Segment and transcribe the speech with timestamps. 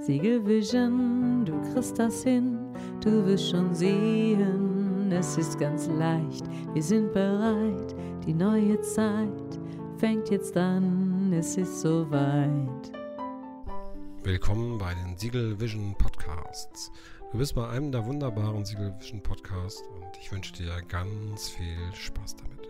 [0.00, 2.56] Siegelvision, du kriegst das hin,
[3.02, 9.58] du wirst schon sehen, es ist ganz leicht, wir sind bereit, die neue Zeit
[9.98, 12.92] fängt jetzt an, es ist soweit.
[14.22, 16.92] Willkommen bei den Siegel Vision Podcasts.
[17.32, 21.92] Du bist bei einem der wunderbaren Siegel Vision Podcasts und ich wünsche dir ganz viel
[21.92, 22.68] Spaß damit.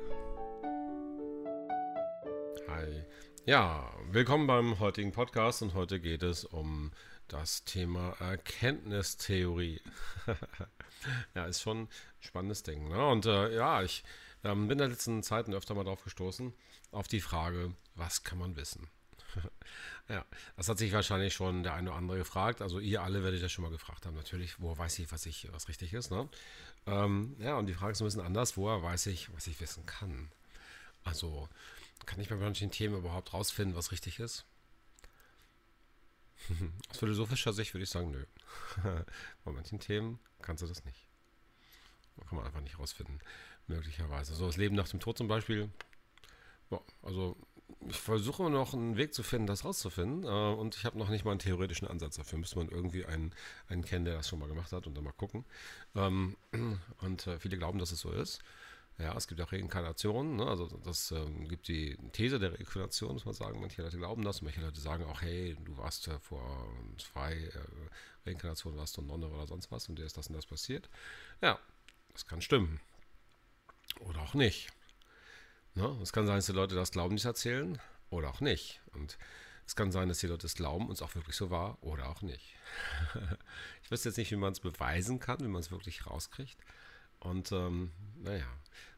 [2.69, 3.05] Hi.
[3.45, 6.91] Ja, willkommen beim heutigen Podcast und heute geht es um
[7.29, 9.81] das Thema Erkenntnistheorie.
[11.35, 11.89] ja, ist schon ein
[12.21, 12.89] spannendes Ding.
[12.89, 13.07] Ne?
[13.07, 14.03] Und äh, ja, ich
[14.45, 16.53] ähm, bin in den letzten Zeiten öfter mal drauf gestoßen,
[16.93, 18.89] auf die Frage, was kann man wissen?
[20.09, 20.25] ja,
[20.57, 22.63] das hat sich wahrscheinlich schon der eine oder andere gefragt.
[22.63, 25.49] Also ihr alle werdet ja schon mal gefragt haben, natürlich, woher weiß ich, was ich,
[25.53, 26.11] was richtig ist.
[26.11, 26.29] Ne?
[26.87, 29.85] Ähm, ja, und die Frage ist ein bisschen anders, woher weiß ich, was ich wissen
[29.87, 30.31] kann?
[31.05, 31.49] Also,
[32.07, 34.45] kann ich bei manchen Themen überhaupt rausfinden, was richtig ist?
[36.91, 38.25] Aus philosophischer Sicht würde ich sagen, nö.
[39.45, 41.07] Bei manchen Themen kannst du das nicht.
[42.29, 43.21] Kann man einfach nicht rausfinden,
[43.69, 44.35] möglicherweise.
[44.35, 45.71] So, das Leben nach dem Tod zum Beispiel.
[46.71, 47.37] Ja, also,
[47.89, 50.25] ich versuche noch einen Weg zu finden, das rauszufinden.
[50.25, 52.39] Äh, und ich habe noch nicht mal einen theoretischen Ansatz dafür.
[52.39, 53.33] Müsste man irgendwie einen,
[53.69, 55.45] einen kennen, der das schon mal gemacht hat und dann mal gucken.
[55.95, 56.37] Ähm,
[57.01, 58.41] und äh, viele glauben, dass es so ist.
[58.99, 60.47] Ja, es gibt auch Reinkarnationen, ne?
[60.47, 63.61] also das ähm, gibt die These der Reinkarnation, muss man sagen.
[63.61, 66.67] Manche Leute glauben das, manche Leute sagen auch, hey, du warst ja vor
[66.99, 70.47] zwei äh, Reinkarnationen, warst du Nonne oder sonst was und dir ist das und das
[70.47, 70.91] passiert.
[71.41, 71.61] Ja,
[72.13, 72.81] das kann stimmen.
[74.01, 74.69] Oder auch nicht.
[75.75, 75.97] Ne?
[76.03, 77.79] Es kann sein, dass die Leute das glauben, die es erzählen,
[78.11, 78.81] oder auch nicht.
[78.95, 79.17] Und
[79.65, 82.09] es kann sein, dass die Leute es glauben und es auch wirklich so war, oder
[82.09, 82.57] auch nicht.
[83.85, 86.59] ich weiß jetzt nicht, wie man es beweisen kann, wie man es wirklich rauskriegt.
[87.21, 88.47] Und ähm, naja,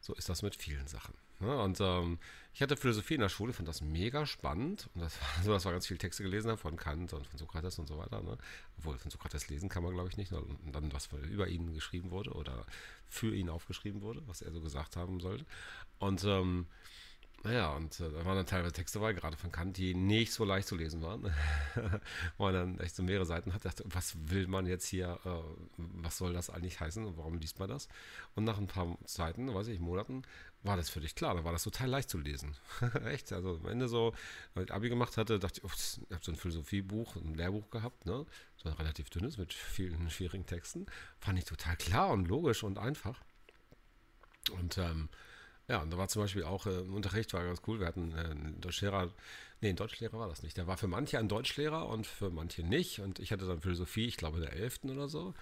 [0.00, 1.14] so ist das mit vielen Sachen.
[1.40, 1.58] Ne?
[1.58, 2.18] Und ähm,
[2.52, 4.88] ich hatte Philosophie in der Schule, fand das mega spannend.
[4.94, 7.38] Und das war so, dass wir ganz viele Texte gelesen haben von Kant und von
[7.38, 8.22] Sokrates und so weiter.
[8.22, 8.36] Ne?
[8.78, 10.32] Obwohl, von Sokrates lesen kann man, glaube ich, nicht.
[10.32, 12.66] Und dann, was über ihn geschrieben wurde oder
[13.08, 15.46] für ihn aufgeschrieben wurde, was er so gesagt haben sollte.
[15.98, 16.66] Und ähm,
[17.42, 20.44] naja, und äh, da waren dann teilweise Texte dabei, gerade von Kant, die nicht so
[20.44, 21.22] leicht zu lesen waren.
[22.36, 25.30] Wo man dann echt so mehrere Seiten hat, dachte, was will man jetzt hier, äh,
[25.78, 27.88] was soll das eigentlich heißen und warum liest man das?
[28.34, 30.22] Und nach ein paar Zeiten, weiß ich, Monaten,
[30.62, 32.54] war das für dich klar, da war das total leicht zu lesen.
[33.06, 34.12] echt, also am Ende so,
[34.54, 37.70] als ich Abi gemacht hatte, dachte ich, oh, ich habe so ein Philosophiebuch, ein Lehrbuch
[37.70, 38.26] gehabt, ne?
[38.58, 40.84] so ein relativ dünnes mit vielen schwierigen Texten.
[41.18, 43.18] Fand ich total klar und logisch und einfach.
[44.52, 45.08] Und ähm,
[45.70, 48.10] ja, und da war zum Beispiel auch äh, im Unterricht, war ganz cool, wir hatten
[48.10, 49.08] äh, einen Deutschlehrer,
[49.60, 52.64] nee, ein Deutschlehrer war das nicht, der war für manche ein Deutschlehrer und für manche
[52.64, 52.98] nicht.
[52.98, 54.81] Und ich hatte dann Philosophie, ich glaube der 11.
[54.86, 55.32] oder so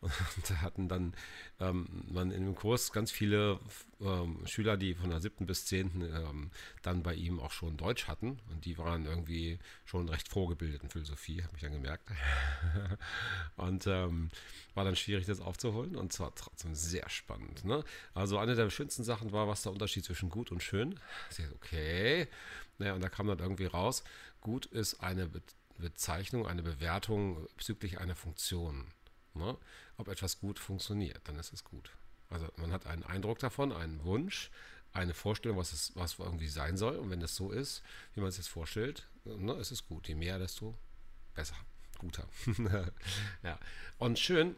[0.00, 0.12] und
[0.50, 1.14] da hatten dann
[1.60, 3.58] ähm, man in dem Kurs ganz viele
[4.00, 6.50] ähm, Schüler, die von der siebten bis zehnten ähm,
[6.82, 8.38] dann bei ihm auch schon Deutsch hatten.
[8.50, 12.10] Und die waren irgendwie schon recht vorgebildet in Philosophie, habe ich dann gemerkt.
[13.56, 14.30] und ähm,
[14.74, 15.96] war dann schwierig, das aufzuholen.
[15.96, 17.64] Und zwar trotzdem sehr spannend.
[17.64, 17.82] Ne?
[18.14, 21.00] Also eine der schönsten Sachen war, was der Unterschied zwischen gut und schön.
[21.54, 22.28] Okay.
[22.78, 24.04] Naja, und da kam dann irgendwie raus,
[24.40, 25.42] gut ist eine Be
[25.78, 28.86] Bezeichnung, eine Bewertung bezüglich einer Funktion.
[29.36, 29.56] Ne?
[29.96, 31.90] Ob etwas gut funktioniert, dann ist es gut.
[32.30, 34.50] Also man hat einen Eindruck davon, einen Wunsch,
[34.92, 36.96] eine Vorstellung, was es was irgendwie sein soll.
[36.96, 37.82] Und wenn das so ist,
[38.14, 40.08] wie man es jetzt vorstellt, ne, ist es gut.
[40.08, 40.76] Je mehr, desto
[41.34, 41.56] besser,
[41.98, 42.26] guter.
[43.42, 43.58] ja.
[43.98, 44.56] Und schön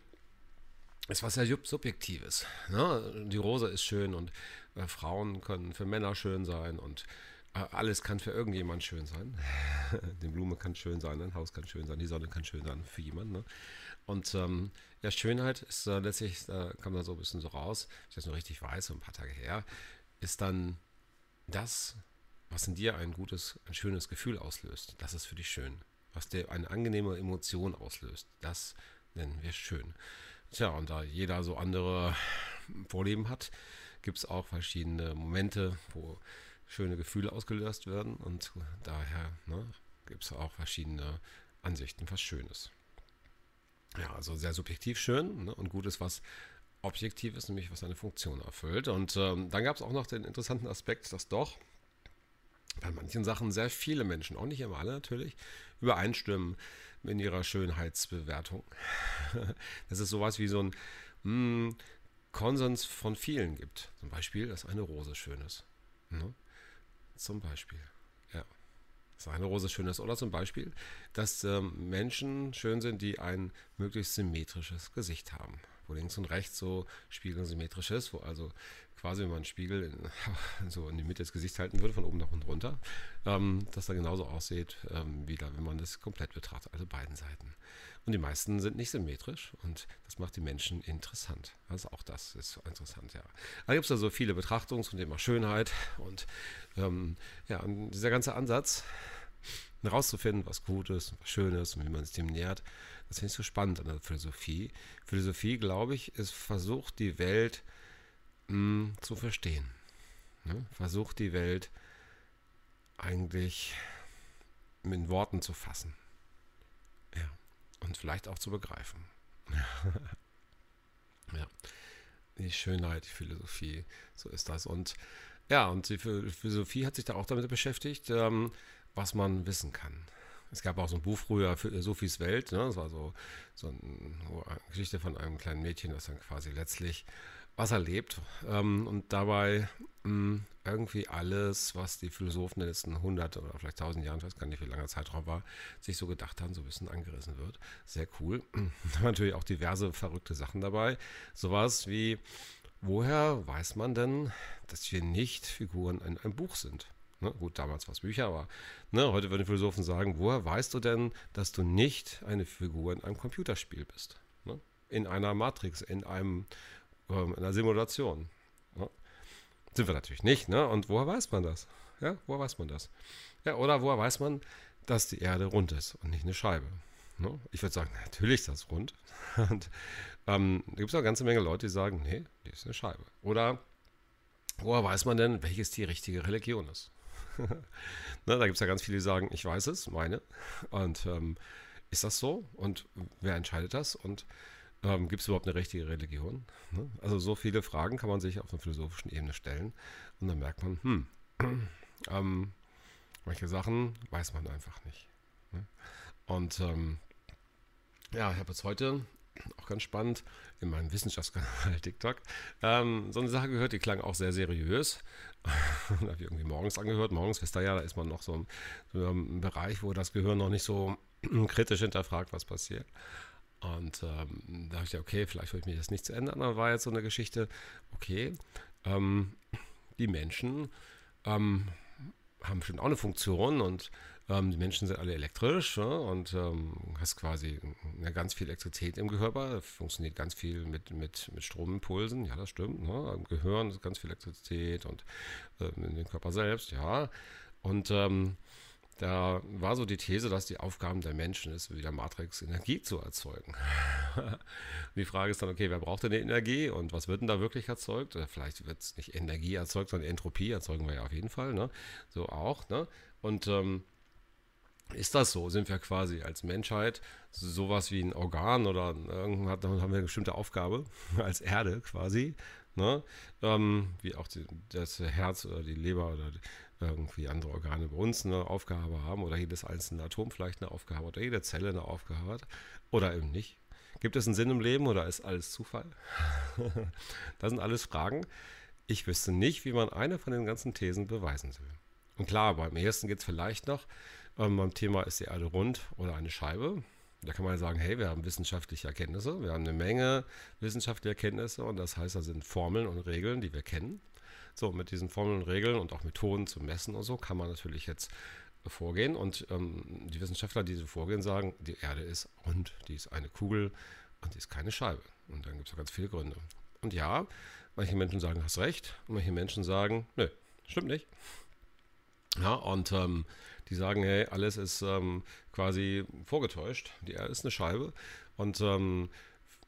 [1.09, 2.47] ist was sehr Subjektives.
[2.69, 3.27] Ne?
[3.27, 4.31] Die Rose ist schön und
[4.77, 7.05] äh, Frauen können für Männer schön sein und
[7.53, 9.39] alles kann für irgendjemand schön sein.
[10.23, 12.85] die Blume kann schön sein, ein Haus kann schön sein, die Sonne kann schön sein
[12.85, 13.33] für jemanden.
[13.33, 13.45] Ne?
[14.07, 14.71] Und ähm,
[15.03, 18.27] ja, Schönheit ist äh, letztlich, da kam da so ein bisschen so raus, ich das
[18.27, 19.65] nur richtig weiß, so ein paar Tage her,
[20.21, 20.79] ist dann
[21.47, 21.97] das,
[22.51, 24.95] was in dir ein gutes, ein schönes Gefühl auslöst.
[24.99, 25.81] Das ist für dich schön.
[26.15, 28.75] Was dir eine angenehme Emotion auslöst, das
[29.15, 29.95] nennen wir schön.
[30.51, 32.17] Tja, und da jeder so andere
[32.89, 33.51] Vorleben hat,
[34.03, 36.19] gibt es auch verschiedene Momente, wo
[36.69, 38.53] schöne Gefühle ausgelöst werden und
[38.83, 39.67] daher ne,
[40.07, 41.21] gibt es auch verschiedene
[41.63, 42.71] Ansichten, was Schönes.
[43.99, 45.55] Ja, also sehr subjektiv schön ne?
[45.55, 46.23] und gut ist was
[46.83, 48.87] Objektives, nämlich was eine Funktion erfüllt.
[48.89, 51.59] Und ähm, dann gab es auch noch den interessanten Aspekt, dass doch
[52.81, 55.37] bei manchen Sachen sehr viele Menschen, auch nicht immer alle natürlich,
[55.81, 56.57] übereinstimmen
[57.03, 58.63] in ihrer Schönheitsbewertung.
[59.89, 60.75] dass es sowas wie so ein
[61.23, 61.77] mh, hm,
[62.31, 63.91] Konsens von vielen gibt.
[63.99, 65.65] Zum Beispiel, dass eine Rose schön ist.
[66.11, 66.35] Ne?
[67.19, 67.81] Zum Beispiel
[69.27, 70.01] eine Rose schön ist.
[70.01, 70.73] Oder zum Beispiel,
[71.13, 75.59] dass ähm, Menschen schön sind, die ein möglichst symmetrisches Gesicht haben.
[75.87, 78.51] wo links und rechts so spiegelsymmetrisch ist, wo also
[79.01, 79.97] quasi, wenn man einen Spiegel in,
[80.71, 82.79] so in die Mitte des Gesichts halten würde, von oben nach unten runter,
[83.25, 87.17] ähm, dass da genauso aussieht, ähm, wie da, wenn man das komplett betrachtet, also beiden
[87.17, 87.55] Seiten.
[88.09, 91.59] Und die meisten sind nicht symmetrisch und das macht die Menschen interessant.
[91.69, 93.21] Also auch das ist interessant, ja.
[93.67, 96.27] Da gibt es also viele Betrachtungen zum Thema Schönheit und
[96.79, 97.19] ähm,
[97.49, 98.83] ja, und dieser ganze Ansatz,
[99.83, 102.63] herauszufinden, was gut ist, was schön ist und wie man sich dem nähert,
[103.09, 104.71] das finde ich so spannend an der Philosophie.
[105.05, 107.63] Philosophie, glaube ich, ist versucht, die Welt
[108.47, 109.69] mh, hm, zu verstehen.
[110.45, 110.65] Ne?
[110.73, 111.71] Versucht, die Welt
[112.97, 113.75] eigentlich
[114.83, 115.93] mit Worten zu fassen.
[117.81, 119.05] Und vielleicht auch zu begreifen.
[121.33, 121.47] ja.
[122.39, 123.85] Die Schönheit, die Philosophie,
[124.15, 124.67] so ist das.
[124.67, 124.95] Und
[125.49, 128.53] ja, und die Philosophie hat sich da auch damit beschäftigt, ähm,
[128.95, 130.07] was man wissen kann.
[130.51, 132.53] Es gab auch so ein Buch früher, für Sophies Welt.
[132.53, 132.59] Ne?
[132.59, 133.13] Das war so,
[133.55, 137.05] so eine Geschichte von einem kleinen Mädchen, das dann quasi letztlich
[137.59, 139.69] was erlebt ähm, und dabei
[140.05, 144.25] mh, hm, irgendwie alles, was die Philosophen der letzten 100 oder vielleicht 1000 Jahren, ich
[144.25, 145.43] weiß gar nicht, wie langer Zeitraum war,
[145.81, 147.59] sich so gedacht haben, so ein bisschen angerissen wird.
[147.85, 148.43] Sehr cool.
[149.03, 150.99] Natürlich auch diverse verrückte Sachen dabei.
[151.35, 152.19] Sowas wie,
[152.81, 154.31] woher weiß man denn,
[154.69, 156.87] dass wir nicht Figuren in einem Buch sind?
[157.21, 157.33] Ne?
[157.33, 158.47] Gut, damals war es Bücher, aber
[158.93, 163.03] ne, heute würden Philosophen sagen, woher weißt du denn, dass du nicht eine Figur in
[163.03, 164.21] einem Computerspiel bist?
[164.45, 164.61] Ne?
[164.89, 166.47] In einer Matrix, in einem
[167.09, 168.29] in einer Simulation.
[168.75, 168.89] Ne?
[169.75, 170.67] Sind wir natürlich nicht, ne?
[170.69, 171.67] Und woher weiß man das?
[172.01, 172.91] Ja, woher weiß man das?
[173.45, 174.41] Ja, oder woher weiß man,
[174.87, 176.67] dass die Erde rund ist und nicht eine Scheibe?
[177.19, 177.39] Ne?
[177.51, 178.95] Ich würde sagen, natürlich ist das rund.
[179.51, 179.71] Und
[180.29, 182.75] ähm, da gibt es auch eine ganze Menge Leute, die sagen, nee, die ist eine
[182.75, 183.05] Scheibe.
[183.23, 183.59] Oder
[184.59, 186.93] woher weiß man denn, welches die richtige Religion ist?
[187.39, 187.59] ne,
[188.25, 190.23] da gibt es ja ganz viele, die sagen, ich weiß es, meine.
[190.71, 191.37] Und ähm,
[191.91, 192.49] ist das so?
[192.55, 192.87] Und
[193.21, 193.97] wer entscheidet das?
[193.97, 194.25] Und
[194.83, 196.45] ähm, gibt es überhaupt eine richtige Religion?
[196.71, 196.91] Ne?
[197.01, 199.73] Also so viele Fragen kann man sich auf einer philosophischen Ebene stellen.
[200.21, 201.07] Und dann merkt man, hm,
[202.11, 202.53] ähm,
[203.25, 205.09] manche Sachen weiß man einfach nicht.
[205.53, 205.67] Ne?
[206.27, 206.99] Und ähm,
[208.13, 209.03] ja, ich habe jetzt heute
[209.61, 210.25] auch ganz spannend,
[210.61, 212.17] in meinem Wissenschaftskanal TikTok,
[212.63, 214.99] ähm, so eine Sache gehört, die klang auch sehr seriös.
[215.45, 215.51] da
[216.01, 218.47] habe ich irgendwie morgens angehört, morgens wisst ihr ja, da ist man noch so im,
[218.93, 220.97] so im Bereich, wo das Gehirn noch nicht so
[221.49, 222.87] kritisch hinterfragt, was passiert.
[223.61, 226.43] Und ähm, da dachte ich, okay, vielleicht würde ich mich das nicht zu ändern.
[226.43, 227.49] Aber war jetzt so eine Geschichte,
[227.93, 228.35] okay,
[228.85, 229.33] ähm,
[229.99, 230.71] die Menschen
[231.25, 231.69] ähm,
[232.43, 233.91] haben schon auch eine Funktion und
[234.29, 237.61] ähm, die Menschen sind alle elektrisch ja, und ähm, hast quasi
[238.01, 239.63] ja, ganz viel Elektrizität im Körper.
[239.63, 242.27] Funktioniert ganz viel mit, mit, mit Stromimpulsen.
[242.27, 242.83] Ja, das stimmt.
[242.83, 243.15] Ne?
[243.17, 245.05] Im Gehirn ist ganz viel Elektrizität und
[245.61, 247.11] äh, in dem Körper selbst, ja.
[247.63, 248.37] Und ähm,
[248.99, 252.83] da war so die These, dass die Aufgaben der Menschen ist, wie der Matrix Energie
[252.83, 253.55] zu erzeugen.
[254.97, 257.39] die Frage ist dann, okay, wer braucht denn die Energie und was wird denn da
[257.39, 258.17] wirklich erzeugt?
[258.17, 261.55] Oder vielleicht wird es nicht Energie erzeugt, sondern Entropie erzeugen wir ja auf jeden Fall.
[261.55, 261.71] Ne?
[262.09, 262.69] So auch.
[262.69, 262.89] Ne?
[263.21, 263.85] Und ähm,
[264.95, 265.49] ist das so?
[265.49, 270.85] Sind wir quasi als Menschheit sowas wie ein Organ oder haben wir eine bestimmte Aufgabe
[271.19, 272.35] als Erde quasi?
[272.79, 273.03] Ne?
[273.43, 276.31] Ähm, wie auch die, das Herz oder die Leber oder
[276.81, 281.07] irgendwie andere Organe bei uns eine Aufgabe haben oder jedes einzelne Atom vielleicht eine Aufgabe
[281.07, 282.43] oder jede Zelle eine Aufgabe hat
[282.93, 283.59] oder eben nicht.
[284.01, 285.87] Gibt es einen Sinn im Leben oder ist alles Zufall?
[287.41, 288.25] das sind alles Fragen.
[288.87, 291.73] Ich wüsste nicht, wie man eine von den ganzen Thesen beweisen will.
[292.17, 293.87] Und klar, beim ersten geht es vielleicht noch,
[294.39, 296.83] ähm, beim Thema ist die Erde rund oder eine Scheibe.
[297.23, 300.25] Da kann man sagen, hey, wir haben wissenschaftliche Erkenntnisse, wir haben eine Menge
[300.61, 304.01] wissenschaftliche Erkenntnisse und das heißt, da sind Formeln und Regeln, die wir kennen.
[304.55, 307.49] So, mit diesen Formeln und Regeln und auch Methoden zu messen und so kann man
[307.49, 308.11] natürlich jetzt
[308.67, 313.09] vorgehen und ähm, die Wissenschaftler, die so vorgehen, sagen, die Erde ist rund, die ist
[313.09, 313.73] eine Kugel
[314.21, 315.03] und die ist keine Scheibe.
[315.29, 316.37] Und dann gibt es ganz viele Gründe.
[316.83, 317.27] Und ja,
[317.77, 320.29] manche Menschen sagen, hast recht, und manche Menschen sagen, nö,
[320.67, 321.07] stimmt nicht.
[322.41, 323.25] Ja, und ähm,
[323.69, 325.23] die sagen, hey, alles ist ähm,
[325.53, 326.93] quasi vorgetäuscht.
[327.03, 327.93] Die Erde ist eine Scheibe.
[328.37, 329.11] Und ähm,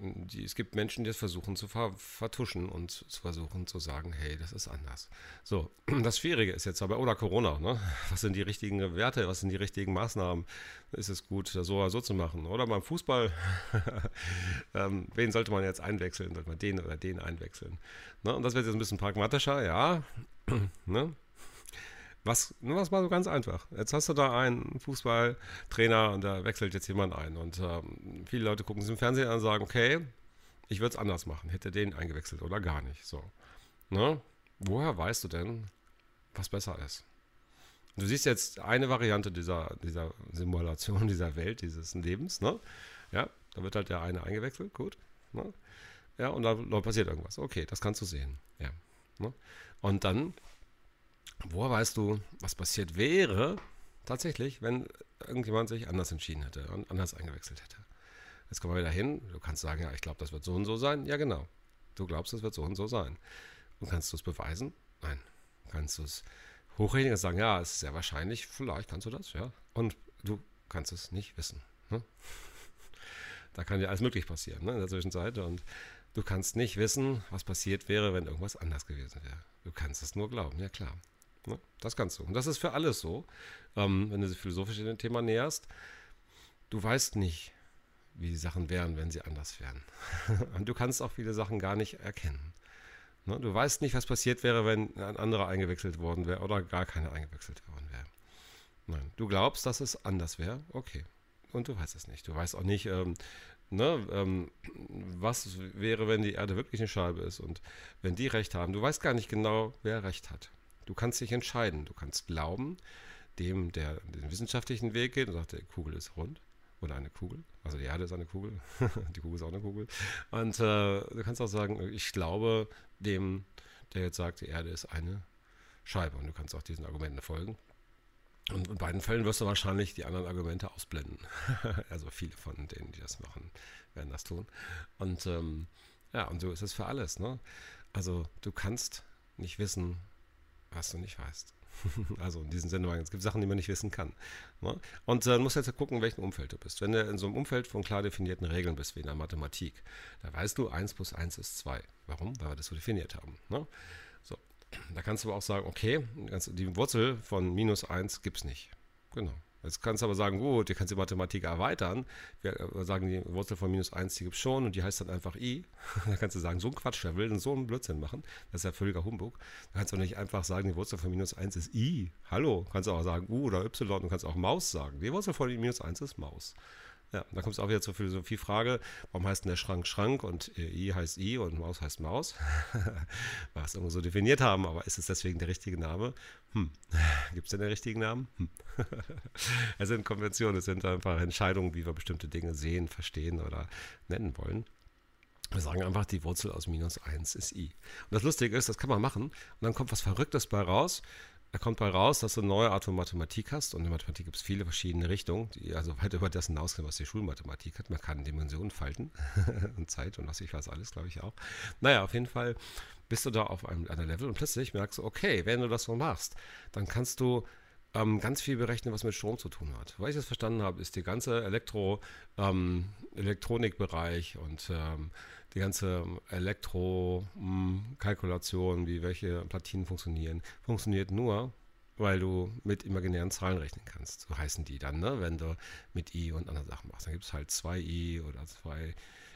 [0.03, 4.13] die, es gibt Menschen, die es versuchen zu ver vertuschen und zu versuchen zu sagen,
[4.13, 5.11] hey, das ist anders.
[5.45, 5.71] So,
[6.03, 7.79] das Schwierige ist jetzt aber, oder Corona, ne?
[8.11, 10.47] Was sind die richtigen Werte, was sind die richtigen Maßnahmen?
[10.93, 12.47] Ist es gut, so oder so zu machen?
[12.47, 13.33] Oder beim Fußball,
[14.75, 16.35] ähm, wen sollte man jetzt einwechseln?
[16.35, 17.79] Sollte man den oder den einwechseln?
[18.23, 18.35] Ne?
[18.35, 20.03] Und das wird jetzt ein bisschen pragmatischer, ja.
[20.87, 21.15] ne?
[22.25, 23.67] Was, nur was mal so ganz einfach.
[23.77, 27.37] Jetzt hast du da einen Fußballtrainer und da wechselt jetzt jemand ein.
[27.37, 30.01] Und ähm, viele Leute gucken sich im Fernsehen an und sagen, okay,
[30.69, 31.49] ich würde es anders machen.
[31.49, 33.07] Hätte den eingewechselt oder gar nicht.
[33.07, 33.23] So.
[33.89, 34.21] Ne?
[34.59, 35.65] Woher weißt du denn,
[36.35, 37.05] was besser ist?
[37.97, 42.59] Du siehst jetzt eine Variante dieser, dieser Simulation, dieser Welt, dieses Lebens, ne?
[43.13, 44.97] Ja, da wird halt der eine eingewechselt, gut.
[45.33, 45.53] Ne?
[46.19, 47.39] Ja, und da passiert irgendwas.
[47.39, 48.39] Okay, das kannst du sehen.
[48.59, 48.71] Ja.
[49.19, 49.33] Ne?
[49.81, 50.35] Und dann,
[51.49, 53.57] woher weißt du, was passiert wäre,
[54.05, 54.87] tatsächlich, wenn
[55.27, 57.77] irgendjemand sich anders entschieden hätte und anders eingewechselt hätte?
[58.51, 59.23] Jetzt kommen wir wieder hin.
[59.33, 61.07] Du kannst sagen, ja, ich glaube, das wird so und so sein.
[61.07, 61.47] Ja, genau.
[61.95, 63.17] Du glaubst, es wird so und so sein.
[63.79, 64.73] Und kannst du es beweisen?
[65.03, 65.21] Nein.
[65.71, 66.25] Kannst du es
[66.79, 69.53] hochrechnen und sagen, ja, es ist sehr wahrscheinlich, vielleicht kannst du das, ja.
[69.75, 71.63] Und du kannst es nicht wissen.
[71.91, 72.03] Ne?
[73.53, 75.37] Da kann dir alles möglich passieren ne, in der Zwischenzeit.
[75.39, 75.65] Und
[76.15, 79.43] du kannst nicht wissen, was passiert wäre, wenn irgendwas anders gewesen wäre.
[79.65, 80.97] Du kannst es nur glauben, ja klar.
[81.47, 81.59] Ne?
[81.81, 82.25] Das kannst du.
[82.25, 83.27] Und das ist für alles so,
[83.77, 85.67] ähm, wenn du sich philosophisch in dem Thema näherst.
[86.69, 87.53] Du weißt nicht,
[88.15, 89.83] wie die Sachen wären, wenn sie anders wären.
[90.55, 92.53] Und du kannst auch viele Sachen gar nicht erkennen.
[93.25, 93.39] Ne?
[93.41, 97.13] Du weißt nicht, was passiert wäre, wenn ein anderer eingewechselt worden wäre oder gar keiner
[97.13, 98.07] eingewechselt worden wäre.
[98.87, 101.05] Nein, du glaubst, dass es anders wäre, okay.
[101.53, 102.27] Und du weißt es nicht.
[102.29, 103.15] Du weißt auch nicht, ähm,
[103.71, 104.51] ne, ähm,
[105.19, 107.61] was wäre, wenn die Erde wirklich eine Scheibe ist und
[108.03, 108.73] wenn die recht haben.
[108.73, 110.51] Du weißt gar nicht genau, wer recht hat.
[110.91, 111.85] Du kannst dich entscheiden.
[111.85, 112.77] Du kannst glauben,
[113.39, 116.41] dem, der den wissenschaftlichen Weg geht und sagt, die Kugel ist rund
[116.81, 117.45] oder eine Kugel.
[117.63, 118.61] Also die Erde ist eine Kugel,
[119.15, 119.87] die Kugel ist auch eine Kugel.
[120.33, 122.69] Und äh, du kannst auch sagen, ich glaube
[122.99, 123.45] dem,
[123.95, 125.23] der jetzt sagt, die Erde ist eine
[125.85, 126.17] Scheibe.
[126.17, 127.57] Und du kannst auch diesen Argumenten folgen.
[128.53, 131.21] Und in beiden Fällen wirst du wahrscheinlich die anderen Argumente ausblenden.
[131.89, 133.53] also viele von denen, die das machen,
[133.95, 134.45] werden das tun.
[134.99, 135.69] Und ähm,
[136.13, 137.21] ja, und so ist es für alles.
[137.21, 137.39] Ne?
[137.93, 139.05] Also du kannst
[139.37, 139.97] nicht wissen,
[140.73, 141.55] was du nicht weißt.
[142.19, 144.13] also in diesem Sinne, es gibt Sachen, die man nicht wissen kann.
[144.61, 144.79] Ne?
[145.07, 146.81] Und äh, musst jetzt gucken, in welchem Umfeld du bist.
[146.81, 149.75] Wenn du in so einem Umfeld von klar definierten Regeln bist, wie in der Mathematik,
[150.23, 151.83] da weißt du, 1 plus 1 ist 2.
[152.07, 152.39] Warum?
[152.41, 153.39] Weil wir das so definiert haben.
[153.49, 153.67] Ne?
[154.23, 154.37] So.
[154.95, 158.71] Da kannst du aber auch sagen, okay, die Wurzel von minus 1 gibt es nicht.
[159.15, 159.35] Genau.
[159.63, 162.07] Jetzt kannst du aber sagen, gut, ihr kannst die Mathematik erweitern.
[162.41, 165.03] Wir äh, sagen, die Wurzel von minus 1, die gibt es schon und die heißt
[165.03, 165.65] dann einfach i.
[166.07, 168.23] da kannst du sagen, so ein Quatsch, der will denn so einen Blödsinn machen.
[168.53, 169.39] Das ist ja völliger Humbug.
[169.73, 172.11] Da kannst du nicht einfach sagen, die Wurzel von minus 1 ist i.
[172.31, 172.67] Hallo.
[172.73, 175.01] Kannst du auch sagen u oder y und kannst auch Maus sagen.
[175.01, 176.55] Die Wurzel von minus 1 ist Maus.
[177.13, 178.79] Ja, da kommt es auch wieder zur Philosophiefrage,
[179.11, 182.37] warum heißt denn der Schrank Schrank und äh, I heißt I und Maus heißt Maus?
[182.73, 182.85] Weil
[183.55, 186.15] wir es irgendwo so definiert haben, aber ist es deswegen der richtige Name?
[186.53, 186.71] Hm.
[187.35, 188.29] Gibt es denn den richtigen Namen?
[188.37, 188.49] Hm.
[189.79, 193.69] es sind Konventionen, es sind einfach Entscheidungen, wie wir bestimmte Dinge sehen, verstehen oder
[194.07, 194.67] nennen wollen.
[195.51, 197.73] Wir sagen einfach, die Wurzel aus minus 1 ist i.
[198.05, 201.03] Und das Lustige ist, das kann man machen und dann kommt was Verrücktes bei raus
[201.53, 203.75] da kommt bei raus, dass du eine neue Art von Mathematik hast.
[203.75, 206.87] Und in der Mathematik gibt es viele verschiedene Richtungen, die also weit über das hinausgehen,
[206.87, 207.91] was die Schulmathematik hat.
[207.91, 209.11] Man kann Dimensionen falten
[209.77, 211.33] und Zeit und was ich weiß alles, glaube ich auch.
[211.81, 212.55] Naja, auf jeden Fall
[213.09, 215.83] bist du da auf einem, einem Level und plötzlich merkst du, okay, wenn du das
[215.85, 216.37] so machst,
[216.71, 217.45] dann kannst du
[217.95, 219.95] ähm, ganz viel berechnen, was mit Strom zu tun hat.
[219.99, 222.01] Weil ich das verstanden habe, ist die ganze Elektro,
[222.39, 222.85] ähm,
[223.17, 225.11] Elektronikbereich und ähm,
[225.55, 231.53] die ganze Elektro-Kalkulation, wie welche Platinen funktionieren, funktioniert nur,
[231.97, 234.23] weil du mit imaginären Zahlen rechnen kannst.
[234.23, 235.21] So heißen die dann, ne?
[235.21, 235.57] wenn du
[235.93, 237.07] mit i und andere Sachen machst.
[237.07, 238.41] Dann gibt es halt 2i oder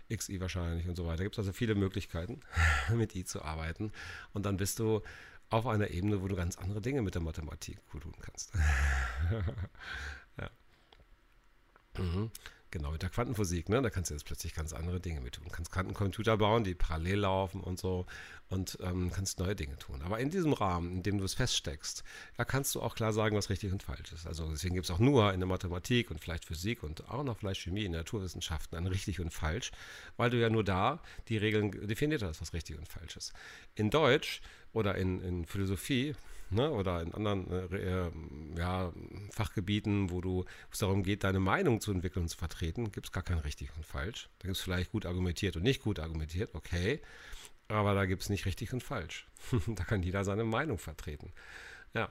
[0.08, 1.18] 2xi wahrscheinlich und so weiter.
[1.18, 2.40] Da gibt es also viele Möglichkeiten,
[2.94, 3.92] mit i zu arbeiten.
[4.32, 5.02] Und dann bist du
[5.50, 8.54] auf einer Ebene, wo du ganz andere Dinge mit der Mathematik tun kannst.
[10.38, 10.48] ja.
[11.98, 12.30] Mhm.
[12.74, 13.80] Genau, mit der Quantenphysik, ne?
[13.82, 15.44] Da kannst du jetzt plötzlich ganz andere Dinge mit tun.
[15.44, 18.04] Du kannst Quantencomputer bauen, die parallel laufen und so
[18.48, 20.02] und ähm, kannst neue Dinge tun.
[20.02, 22.02] Aber in diesem Rahmen, in dem du es feststeckst,
[22.36, 24.26] da kannst du auch klar sagen, was richtig und falsch ist.
[24.26, 27.38] Also deswegen gibt es auch nur in der Mathematik und vielleicht Physik und auch noch
[27.38, 29.70] vielleicht Chemie in Naturwissenschaften ein richtig und falsch,
[30.16, 33.34] weil du ja nur da die Regeln definiert hast, was richtig und falsch ist.
[33.76, 34.40] In Deutsch
[34.74, 36.14] oder in, in Philosophie
[36.50, 38.10] ne, oder in anderen äh,
[38.58, 38.92] ja,
[39.30, 43.12] Fachgebieten, wo du es darum geht, deine Meinung zu entwickeln und zu vertreten, gibt es
[43.12, 44.28] gar kein richtig und falsch.
[44.38, 47.00] Da gibt es vielleicht gut argumentiert und nicht gut argumentiert, okay,
[47.68, 49.26] aber da gibt es nicht richtig und falsch.
[49.66, 51.32] da kann jeder seine Meinung vertreten.
[51.94, 52.10] Ja,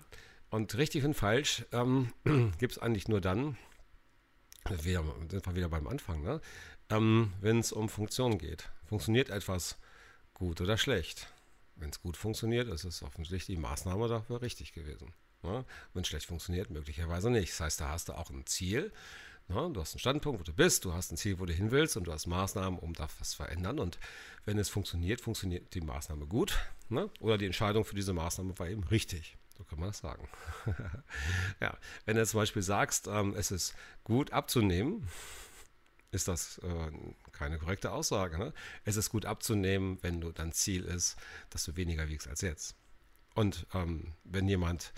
[0.49, 2.13] und richtig und falsch ähm,
[2.59, 3.57] gibt es eigentlich nur dann,
[4.69, 6.39] wieder, sind wir wieder beim Anfang, ne?
[6.89, 8.69] ähm, wenn es um Funktionen geht.
[8.85, 9.77] Funktioniert etwas
[10.33, 11.32] gut oder schlecht?
[11.75, 15.13] Wenn es gut funktioniert, ist es offensichtlich die Maßnahme dafür richtig gewesen.
[15.41, 15.65] Ne?
[15.93, 17.51] Wenn es schlecht funktioniert, möglicherweise nicht.
[17.51, 18.91] Das heißt, da hast du auch ein Ziel.
[19.47, 19.69] Ne?
[19.73, 21.97] Du hast einen Standpunkt, wo du bist, du hast ein Ziel, wo du hin willst
[21.97, 23.79] und du hast Maßnahmen, um da was zu verändern.
[23.79, 23.99] Und
[24.45, 26.57] wenn es funktioniert, funktioniert die Maßnahme gut.
[26.89, 27.09] Ne?
[27.19, 29.37] Oder die Entscheidung für diese Maßnahme war eben richtig.
[29.57, 30.27] So kann man das sagen.
[31.61, 35.07] ja, wenn du zum Beispiel sagst, ähm, es ist gut abzunehmen,
[36.13, 36.91] ist das äh,
[37.31, 38.37] keine korrekte Aussage.
[38.37, 38.53] Ne?
[38.85, 41.15] Es ist gut abzunehmen, wenn du dein Ziel ist,
[41.49, 42.75] dass du weniger wiegst als jetzt.
[43.35, 44.93] Und ähm, wenn jemand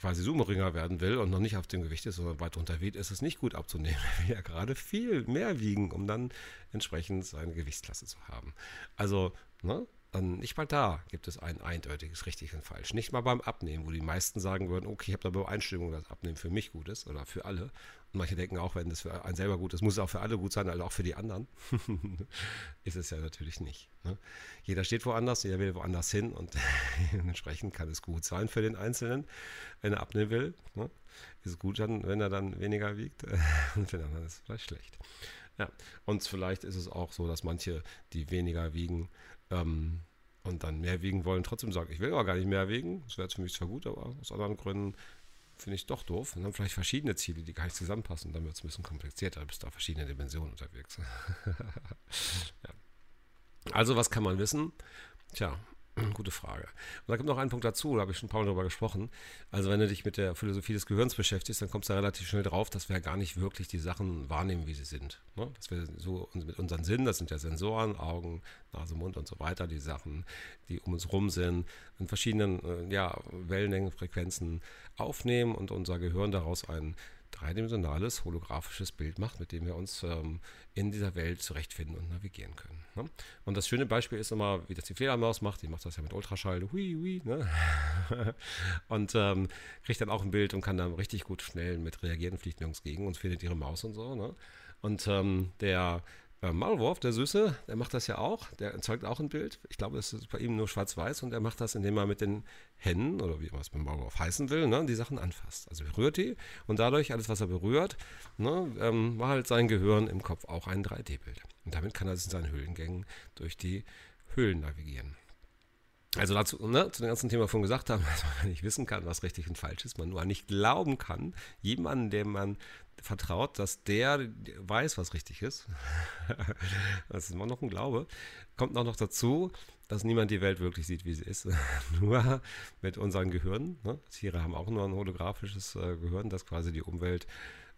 [0.00, 3.10] quasi Sumo-Ringer werden will und noch nicht auf dem Gewicht ist, sondern weit unterweht, ist
[3.10, 3.98] es nicht gut abzunehmen.
[4.18, 6.32] Er will ja gerade viel mehr wiegen, um dann
[6.72, 8.54] entsprechend seine Gewichtsklasse zu haben.
[8.96, 9.86] Also, ne?
[10.20, 12.92] nicht mal da gibt es ein eindeutiges richtig und falsch.
[12.92, 16.10] Nicht mal beim Abnehmen, wo die meisten sagen würden, okay, ich habe da Übereinstimmung, dass
[16.10, 17.70] Abnehmen für mich gut ist oder für alle.
[18.12, 20.36] Manche denken auch, wenn das für einen selber gut ist, muss es auch für alle
[20.36, 21.48] gut sein, also auch für die anderen.
[22.84, 23.88] ist es ja natürlich nicht.
[24.04, 24.18] Ne?
[24.64, 26.52] Jeder steht woanders, jeder will woanders hin und
[27.12, 29.26] entsprechend kann es gut sein für den Einzelnen,
[29.80, 30.54] wenn er abnehmen will.
[30.74, 30.90] Ne?
[31.42, 33.24] Ist es gut, dann, wenn er dann weniger wiegt
[33.76, 34.98] und für den anderen ist es vielleicht schlecht.
[35.58, 35.70] Ja,
[36.04, 39.08] und vielleicht ist es auch so, dass manche, die weniger wiegen,
[39.50, 40.00] ähm,
[40.44, 43.02] und dann mehr wiegen wollen, trotzdem sagen, ich will aber gar nicht mehr wiegen.
[43.04, 44.96] Das wäre für mich zwar gut, aber aus anderen Gründen
[45.62, 46.36] finde ich doch doof.
[46.36, 48.32] Und dann vielleicht verschiedene Ziele, die gar nicht zusammenpassen.
[48.32, 50.98] Dann wird es ein bisschen komplizierter, du bist da verschiedene Dimensionen unterwegs.
[51.46, 52.70] ja.
[53.72, 54.72] Also, was kann man wissen?
[55.32, 55.58] Tja,
[56.14, 56.62] Gute Frage.
[56.62, 58.64] Und da kommt noch ein Punkt dazu, da habe ich schon ein paar Mal drüber
[58.64, 59.10] gesprochen.
[59.50, 62.42] Also wenn du dich mit der Philosophie des Gehirns beschäftigst, dann kommst du relativ schnell
[62.42, 65.20] drauf, dass wir gar nicht wirklich die Sachen wahrnehmen, wie sie sind.
[65.36, 65.50] Ne?
[65.54, 69.38] Dass wir so mit unseren Sinnen, das sind ja Sensoren, Augen, Nase, Mund und so
[69.38, 70.24] weiter, die Sachen,
[70.68, 71.66] die um uns rum sind,
[71.98, 74.62] in verschiedenen äh, ja, Wellenlängen, Frequenzen
[74.96, 76.96] aufnehmen und unser Gehirn daraus einen
[77.32, 80.40] dreidimensionales, holographisches Bild macht, mit dem wir uns ähm,
[80.74, 82.78] in dieser Welt zurechtfinden und navigieren können.
[82.94, 83.04] Ne?
[83.44, 85.62] Und das schöne Beispiel ist immer, wie das die Fledermaus macht.
[85.62, 87.46] Die macht das ja mit Ultraschall, hui, hui, ne?
[88.88, 89.48] und ähm,
[89.84, 92.82] kriegt dann auch ein Bild und kann dann richtig gut schnell mit reagieren, fliegt nirgends
[92.82, 94.14] gegen und findet ihre Maus und so.
[94.14, 94.34] Ne?
[94.80, 96.02] Und ähm, der
[96.42, 98.50] äh, der Süße, der macht das ja auch.
[98.58, 99.60] Der erzeugt auch ein Bild.
[99.68, 102.20] Ich glaube, es ist bei ihm nur schwarz-weiß und er macht das, indem er mit
[102.20, 102.44] den
[102.76, 105.68] Händen oder wie man es beim Maulwurf heißen will, ne, die Sachen anfasst.
[105.68, 107.96] Also berührt die und dadurch, alles, was er berührt,
[108.36, 111.42] ne, ähm, war halt sein Gehirn im Kopf auch ein 3D-Bild.
[111.64, 113.06] Und damit kann er in seinen Höhlengängen
[113.36, 113.84] durch die
[114.34, 115.16] Höhlen navigieren.
[116.18, 119.06] Also dazu, ne, zu dem ganzen Thema von gesagt haben, dass man nicht wissen kann,
[119.06, 122.58] was richtig und falsch ist, man nur nicht glauben kann, jemanden, dem man
[123.00, 124.28] vertraut, dass der
[124.58, 125.66] weiß, was richtig ist.
[127.08, 128.06] das ist immer noch ein Glaube.
[128.56, 129.50] Kommt auch noch dazu,
[129.88, 131.48] dass niemand die Welt wirklich sieht, wie sie ist.
[132.00, 132.42] nur
[132.82, 133.78] mit unseren Gehirnen.
[133.82, 133.98] Ne?
[134.10, 137.26] Tiere haben auch nur ein holographisches äh, Gehirn, das quasi die Umwelt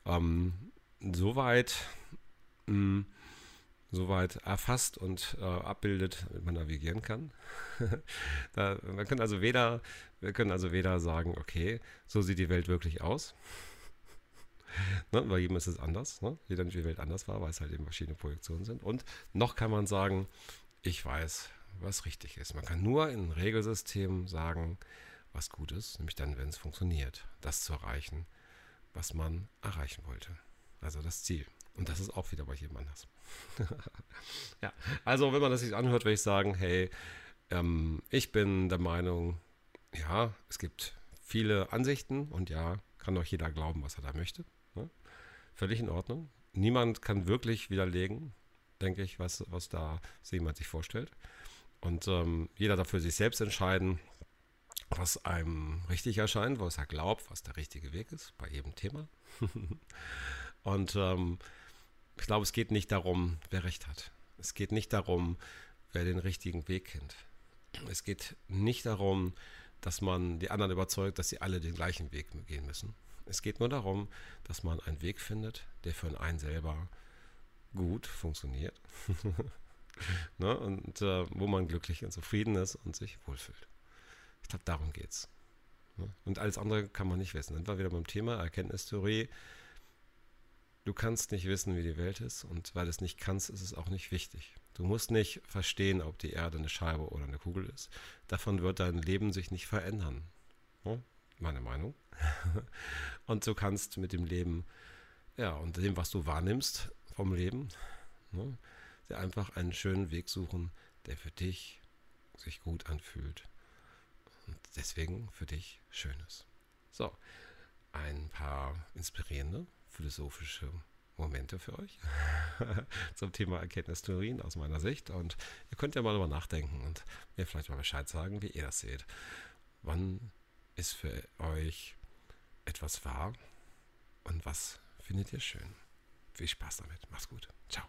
[0.05, 0.53] ähm,
[1.01, 1.77] so weit
[2.67, 3.07] mh, mm,
[3.95, 7.33] soweit erfasst und äh, abbildet, damit man navigieren kann.
[8.53, 9.81] da, wir können also weder,
[10.21, 13.35] wir können also weder sagen, okay, so sieht die Welt wirklich aus.
[15.13, 16.23] ne, bei jedem ist es anders.
[16.23, 16.39] Ne?
[16.49, 18.83] Jeder nicht die Welt anders war, weil es halt eben verschiedene Projektionen sind.
[18.83, 20.29] Und noch kann man sagen,
[20.83, 22.55] ich weiß, was richtig ist.
[22.55, 24.79] Man kann nur in Regelsystemen sagen,
[25.33, 28.27] was gut ist, nämlich dann, wenn es funktioniert, das zu erreichen,
[28.93, 30.37] was man erreichen wollte.
[30.81, 31.47] Also das Ziel.
[31.75, 33.09] Und das ist auch wieder bei jedem anders.
[34.63, 34.73] ja,
[35.05, 36.91] also wenn man das sich anhört, würde ich sagen, hey,
[37.51, 39.39] ähm, ich bin der Meinung,
[39.95, 44.45] ja, es gibt viele Ansichten und ja, kann doch jeder glauben, was er da möchte.
[44.75, 44.89] Ne?
[45.53, 46.31] Völlig in Ordnung.
[46.53, 48.33] Niemand kann wirklich widerlegen,
[48.81, 51.11] denke ich, was, was da jemand sich vorstellt.
[51.81, 54.01] Und ähm, jeder darf für sich selbst entscheiden,
[54.91, 59.09] was einem richtig erscheint, was er glaubt, was der richtige Weg ist, bei jedem Thema.
[60.63, 61.39] und ähm,
[62.19, 64.13] ich glaube, es geht nicht darum, wer recht hat.
[64.39, 65.37] Es geht nicht darum,
[65.93, 67.17] wer den richtigen Weg kennt.
[67.89, 69.33] Es geht nicht darum,
[69.81, 72.95] dass man die anderen überzeugt, dass sie alle den gleichen Weg gehen müssen.
[73.27, 74.09] Es geht nur darum,
[74.45, 76.89] dass man einen Weg findet, der für einen selber
[77.75, 78.81] gut funktioniert.
[80.39, 80.57] ne?
[80.59, 83.69] Und äh, wo man glücklich und zufrieden ist und sich wohlfühlt.
[84.43, 85.29] Ich glaube, darum geht's.
[85.97, 86.09] Ne?
[86.25, 87.55] Und alles andere kann man nicht wissen.
[87.55, 89.29] Dann war wieder beim Thema Erkenntnistheorie.
[90.85, 93.63] Du kannst nicht wissen, wie die Welt ist und weil du es nicht kannst, ist
[93.63, 94.55] es auch nicht wichtig.
[94.75, 97.89] Du musst nicht verstehen, ob die Erde eine Scheibe oder eine Kugel ist.
[98.29, 100.25] Davon wird dein Leben sich nicht verändern.
[101.39, 101.95] Meine Meinung.
[103.27, 104.65] und du kannst mit dem Leben,
[105.37, 107.69] ja, und dem, was du wahrnimmst vom Leben,
[108.33, 108.57] ne,
[109.09, 110.71] dir einfach einen schönen Weg suchen,
[111.07, 111.81] der für dich
[112.37, 113.49] sich gut anfühlt
[114.47, 116.47] und deswegen für dich schön ist.
[116.93, 117.13] So,
[117.93, 120.71] ein paar inspirierende philosophische
[121.17, 121.99] Momente für euch
[123.15, 125.11] zum Thema Erkenntnistheorien aus meiner Sicht.
[125.11, 125.37] Und
[125.71, 127.05] ihr könnt ja mal darüber nachdenken und
[127.37, 129.07] mir vielleicht mal Bescheid sagen, wie ihr das seht.
[129.83, 130.33] Wann
[130.75, 131.97] ist für euch
[132.65, 133.33] etwas wahr
[134.25, 135.75] und was findet ihr schön?
[136.33, 137.09] Viel Spaß damit.
[137.11, 137.49] Macht's gut.
[137.69, 137.85] Ciao.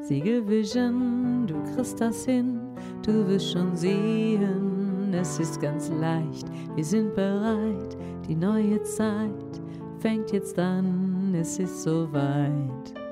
[0.00, 6.84] Siegel Vision, du kriegst das hin, du wirst schon sehen, es ist ganz leicht, wir
[6.84, 7.96] sind bereit,
[8.26, 9.62] die neue Zeit
[10.04, 13.03] fängt jetzt an, es ist soweit.